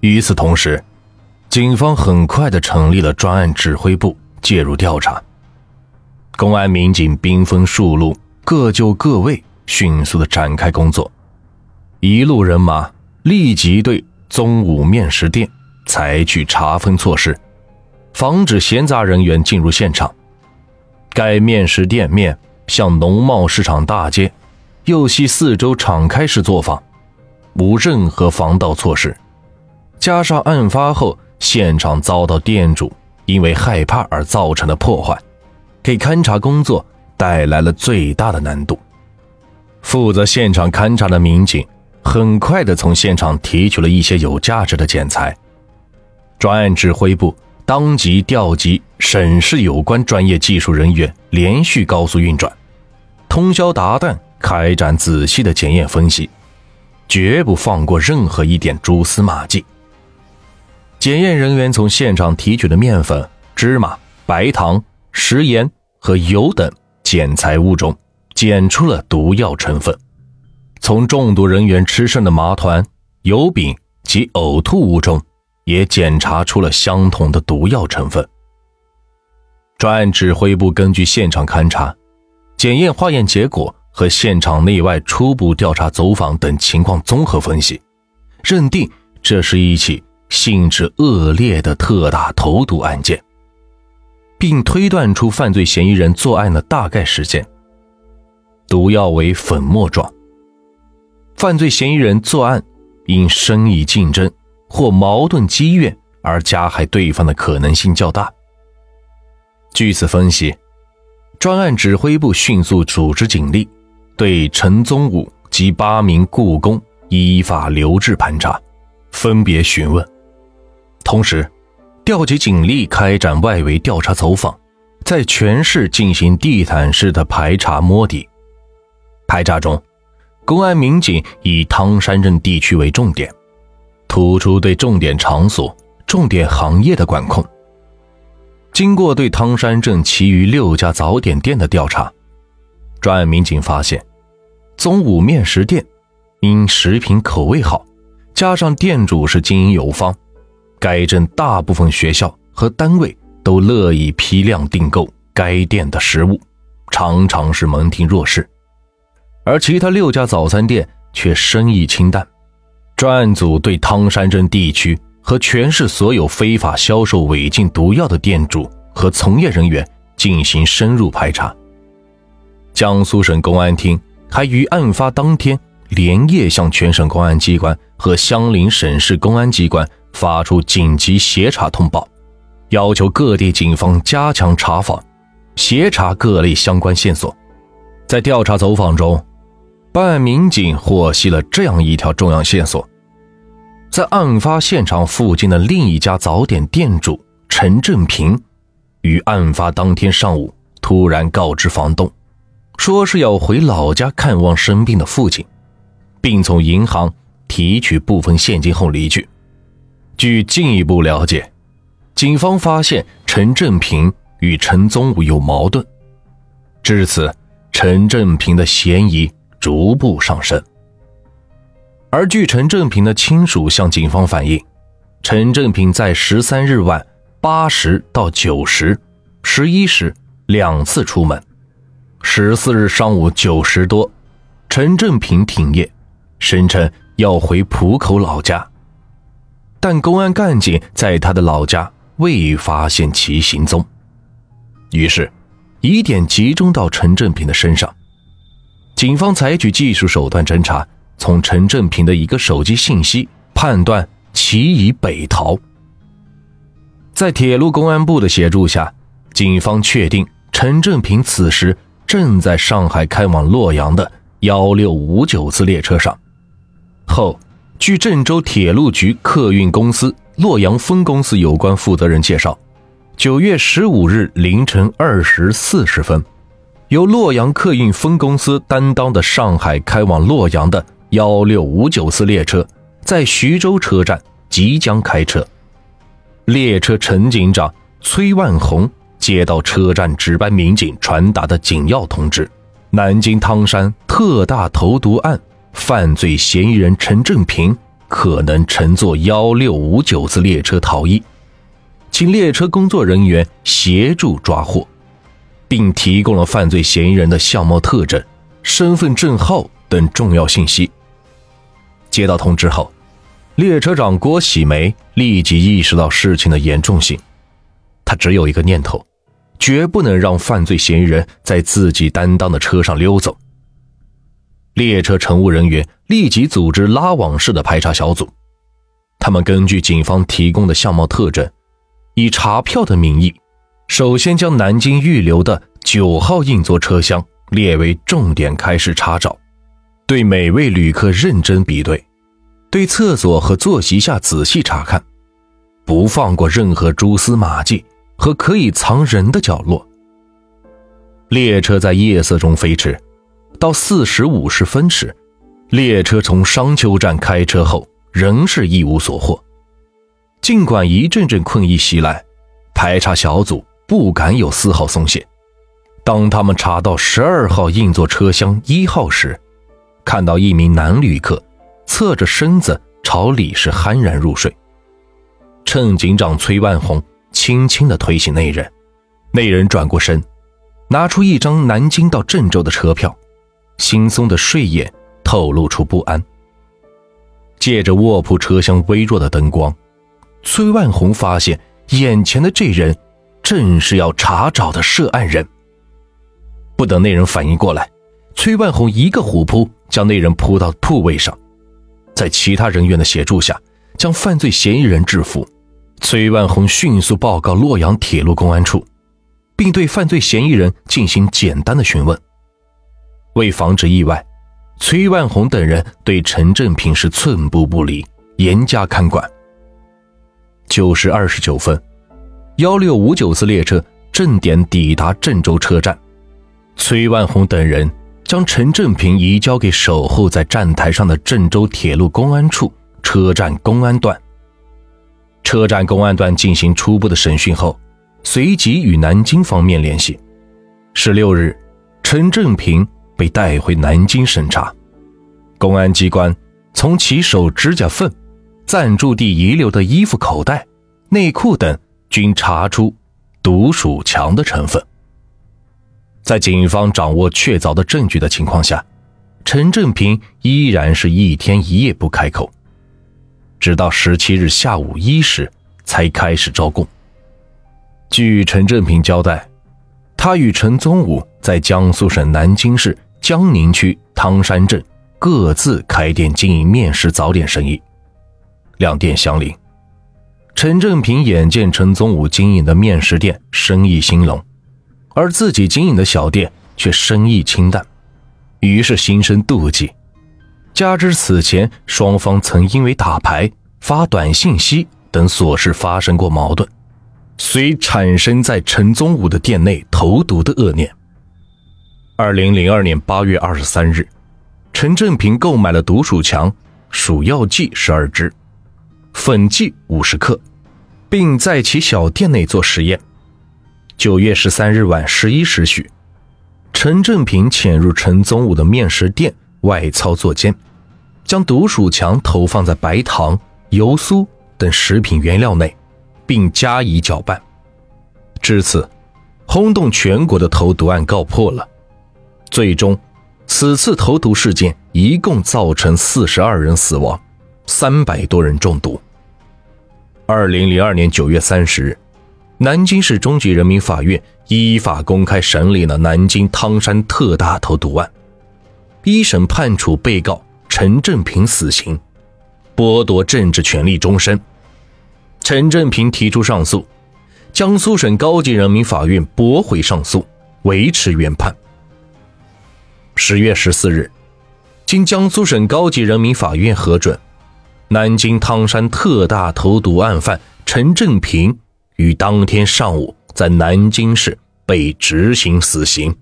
[0.00, 0.82] 与此同时，
[1.48, 5.20] 警方很快的成立了专案指挥部，介入调查。
[6.36, 11.10] 公安民警兵分数路，各就各位，迅速的展开工作。
[11.98, 12.88] 一路人马
[13.24, 15.48] 立即对宗武面食店
[15.84, 17.36] 采取查封措施，
[18.14, 20.14] 防止闲杂人员进入现场。
[21.10, 22.38] 该面食店面
[22.68, 24.32] 向农贸市场大街，
[24.84, 26.80] 右系四周敞开式作坊，
[27.54, 29.16] 无任何防盗措施。
[29.98, 32.92] 加上案发后现场遭到店主
[33.26, 35.16] 因为害怕而造成的破坏。
[35.82, 36.84] 给勘查工作
[37.16, 38.78] 带来了最大的难度。
[39.80, 41.66] 负责现场勘查的民警
[42.02, 45.34] 很快的从现场提取了一些有价值的检材。
[46.38, 47.34] 专案指挥部
[47.64, 52.52] 当即调集省市有关专业技术人员，连续高速运转，
[53.28, 56.28] 通宵达旦开展仔细的检验分析，
[57.08, 59.64] 绝不放过任何一点蛛丝马迹。
[60.98, 63.96] 检验人员从现场提取的面粉、芝麻、
[64.26, 64.82] 白糖、
[65.12, 65.70] 食盐。
[66.00, 66.70] 和油等
[67.02, 67.94] 检材物中
[68.32, 69.98] 检出了毒药成分，
[70.78, 72.86] 从中毒人员吃剩的麻团、
[73.22, 75.20] 油饼及呕吐物中
[75.64, 78.26] 也检查出了相同的毒药成分。
[79.76, 81.92] 专案指挥部根据现场勘查、
[82.56, 87.82] 检验化验结果和现场内外初步调查走访等情况综合分析，
[88.44, 88.88] 认定
[89.20, 93.22] 这是一起性质恶劣的特大投毒案件。
[94.38, 97.44] 并推断出犯罪嫌疑人作案的大概时间。
[98.68, 100.08] 毒药为粉末状。
[101.36, 102.62] 犯罪嫌疑人作案
[103.06, 104.30] 因生意竞争
[104.68, 108.32] 或矛盾积怨而加害对方的可能性较大。
[109.74, 110.54] 据此分析，
[111.40, 113.68] 专案指挥部迅速组织警力，
[114.16, 118.60] 对陈宗武及八名雇工依法留置盘查，
[119.10, 120.06] 分别询问，
[121.08, 121.50] 同时。
[122.04, 124.54] 调集警力开展外围调查走访，
[125.06, 128.28] 在全市进行地毯式的排查摸底。
[129.26, 129.82] 排查中，
[130.44, 133.32] 公安民警以汤山镇地区为重点，
[134.06, 135.74] 突出对重点场所、
[136.06, 137.42] 重点行业的管控。
[138.74, 142.12] 经过对汤山镇其余六家早点店的调查，
[143.00, 144.04] 专案民警发现，
[144.76, 145.82] 宗武面食店
[146.40, 147.82] 因食品口味好，
[148.34, 150.14] 加上店主是经营有方。
[150.78, 156.40] 该镇大部分学校和单位都乐意批量订购该店的食物，
[156.90, 158.48] 常常是门庭若市。
[159.44, 162.26] 而其他六家早餐店却生意清淡。
[162.96, 171.54] 专案组对汤山镇地区和全市所有非法销售违禁毒药的店主和从业人员进行深入排查。
[172.72, 175.58] 江苏省公安厅还于案发当天
[175.90, 179.88] 连夜向全省公安机关和相邻省市公安机关。
[180.12, 182.06] 发出紧急协查通报，
[182.70, 185.02] 要求各地警方加强查访，
[185.56, 187.34] 协查各类相关线索。
[188.06, 189.22] 在调查走访中，
[189.92, 192.88] 办案民警获悉了这样一条重要线索：
[193.90, 198.40] 在案发现场附近的另一家早点店主陈正平，
[199.02, 202.10] 于案发当天上午突然告知房东，
[202.76, 205.44] 说是要回老家看望生病的父亲，
[206.20, 207.12] 并从银行
[207.46, 209.28] 提取部分现金后离去。
[210.18, 211.48] 据进一步了解，
[212.16, 215.86] 警方发现陈正平与陈宗武有矛盾，
[216.82, 217.32] 至此，
[217.70, 219.30] 陈正平的嫌疑
[219.60, 220.60] 逐步上升。
[222.10, 224.60] 而据陈正平的亲属向警方反映，
[225.22, 227.06] 陈正平在十三日晚
[227.40, 228.98] 八时到九时、
[229.44, 230.12] 十一时
[230.46, 231.40] 两次出门，
[232.22, 234.10] 十四日上午九时多，
[234.68, 235.88] 陈正平停业，
[236.40, 238.68] 声称要回浦口老家。
[239.80, 243.84] 但公安干警在他的老家未发现其行踪，
[244.90, 245.30] 于是
[245.80, 247.88] 疑点集中到陈正平的身上。
[248.96, 250.84] 警方采取技术手段侦查，
[251.16, 255.56] 从陈正平的一个手机信息判断其已北逃。
[257.14, 258.92] 在铁路公安部的协助下，
[259.32, 264.10] 警方确定陈正平此时正在上海开往洛阳的
[264.40, 266.18] 幺六五九次列车上。
[267.06, 267.38] 后。
[267.78, 272.58] 据郑州铁路局客运公司洛阳分公司有关负责人介绍，
[273.16, 276.22] 九月十五日凌晨二时四十分，
[276.88, 282.66] 由洛阳客运分公司担当的上海开往洛阳的幺六五九次列车，
[283.02, 284.20] 在徐州车站
[284.50, 285.46] 即将开车。
[286.46, 292.50] 列车陈警长崔万红接到车站值班民警传达的紧要通知：
[292.90, 295.40] 南京汤山特大投毒案。
[295.78, 297.74] 犯罪嫌疑人陈正平
[298.08, 301.22] 可能乘坐幺六五九次列车逃逸，
[302.10, 304.86] 请列车工作人员协助抓获，
[305.66, 308.22] 并提供了犯罪嫌疑人的相貌特征、
[308.62, 310.90] 身份证号等重要信息。
[312.10, 312.92] 接到通知后，
[313.54, 317.18] 列车长郭喜梅立即意识到事情的严重性，
[318.04, 319.06] 他只有一个念头：
[319.58, 323.34] 绝不能让犯罪嫌疑人在自己担当的车上溜走。
[324.78, 328.28] 列车乘务人员立即组织拉网式的排查小组，
[329.18, 331.50] 他们根据警方提供的相貌特征，
[332.14, 333.34] 以查票的名义，
[333.88, 339.36] 首先将南京预留的九号硬座车厢列为重点开始查找，
[340.06, 342.02] 对每位旅客认真比对，
[342.70, 345.02] 对厕所和坐席下仔细查看，
[345.84, 347.84] 不放过任何蛛丝马迹
[348.16, 349.84] 和可以藏人的角落。
[351.30, 352.96] 列车在夜色中飞驰。
[353.58, 355.14] 到四时五十分时，
[355.70, 359.42] 列车从商丘站开车后，仍是一无所获。
[360.40, 362.24] 尽管一阵阵困意袭来，
[362.72, 365.26] 排查小组不敢有丝毫松懈。
[366.04, 369.38] 当他们查到十二号硬座车厢一号时，
[370.04, 371.42] 看到一名男旅客
[371.84, 374.56] 侧着身子朝里是酣然入睡。
[375.64, 377.02] 乘警长崔万红
[377.32, 378.70] 轻轻地推醒那人，
[379.32, 380.22] 那人转过身，
[380.88, 383.14] 拿出一张南京到郑州的车票。
[383.78, 384.92] 惺忪的睡眼
[385.24, 386.22] 透露出不安。
[387.58, 389.74] 借着卧铺车厢微弱的灯光，
[390.42, 391.58] 崔万红发现
[391.90, 392.96] 眼前的这人
[393.42, 395.46] 正是要查找的涉案人。
[396.76, 397.90] 不等那人反应过来，
[398.34, 401.36] 崔万红一个虎扑将那人扑到铺位上，
[402.14, 403.60] 在其他人员的协助下，
[403.96, 405.46] 将犯罪嫌疑人制服。
[406.00, 408.84] 崔万红迅速报告洛阳铁路公安处，
[409.56, 412.16] 并对犯罪嫌疑人进行简单的询问。
[413.38, 414.22] 为防止意外，
[414.80, 418.04] 崔万红等人对陈正平是寸步不离，
[418.38, 419.24] 严加看管。
[420.66, 421.80] 九时二十九分，
[422.56, 425.96] 幺六五九次列车正点抵达郑州车站，
[426.74, 427.88] 崔万红等人
[428.24, 432.72] 将陈正平移交给守候在站台上的郑州铁路公安处
[433.04, 434.20] 车站公安段。
[435.44, 437.78] 车站公安段进行初步的审讯后，
[438.24, 440.18] 随即与南京方面联系。
[440.92, 441.56] 十六日，
[442.02, 442.86] 陈正平。
[443.18, 444.72] 被带回南京审查，
[445.58, 446.34] 公安机关
[446.72, 448.08] 从其手指甲缝、
[448.64, 450.64] 暂住地遗留的衣服口袋、
[451.08, 451.76] 内裤等
[452.08, 452.94] 均查出
[453.42, 454.80] 毒鼠强的成分。
[456.22, 458.84] 在警方掌握确凿的证据的情况下，
[459.44, 462.48] 陈正平依然是一天一夜不开口，
[463.58, 465.50] 直到十七日下午一时
[465.82, 466.86] 才开始招供。
[468.10, 469.44] 据陈正平交代，
[470.16, 472.96] 他与陈宗武在江苏省南京市。
[473.28, 474.82] 江宁区汤山镇
[475.18, 477.78] 各自开店经营面食早点生意，
[478.78, 479.54] 两店相邻。
[480.54, 484.42] 陈正平眼见陈宗武经营的面食店生意兴隆，
[485.10, 487.84] 而自己经营的小店却生意清淡，
[488.60, 489.92] 于是心生妒忌。
[490.72, 493.52] 加之此前双方曾因为打牌、
[493.82, 496.66] 发短信息等琐事发生过矛盾，
[497.36, 500.90] 遂产生在陈宗武的店内投毒的恶念。
[502.20, 504.04] 二零零二年八月二十三日，
[504.72, 506.52] 陈正平购买了毒鼠强
[506.90, 508.32] 鼠药剂十二支，
[509.12, 510.40] 粉剂五十克，
[511.08, 512.98] 并在其小店内做实验。
[513.96, 515.88] 九月十三日晚十一时许，
[516.72, 520.52] 陈正平潜入陈宗武的面食店外操作间，
[521.22, 523.38] 将毒鼠强投放在白糖、
[523.70, 525.72] 油酥等食品原料内，
[526.26, 527.40] 并加以搅拌。
[528.42, 528.90] 至此，
[529.46, 531.64] 轰动全国的投毒案告破了。
[532.50, 532.98] 最终，
[533.46, 537.20] 此次投毒事件一共造成四十二人死亡，
[537.66, 539.00] 三百多人中毒。
[540.26, 541.98] 二零零二年九月三十日，
[542.58, 548.10] 南京市中级人民法院依法公开审理了南京汤山特大投毒案，
[549.04, 551.98] 一审判处被告陈正平死刑，
[552.76, 554.38] 剥夺政治权利终身。
[555.40, 556.86] 陈正平提出上诉，
[557.52, 560.26] 江苏省高级人民法院驳回上诉，
[560.62, 561.54] 维持原判。
[563.20, 564.08] 十月十四日，
[564.86, 567.18] 经江苏省高级人民法院核准，
[567.88, 571.58] 南京汤山特大投毒案犯陈正平
[571.96, 576.16] 于当天上午在南京市被执行死刑。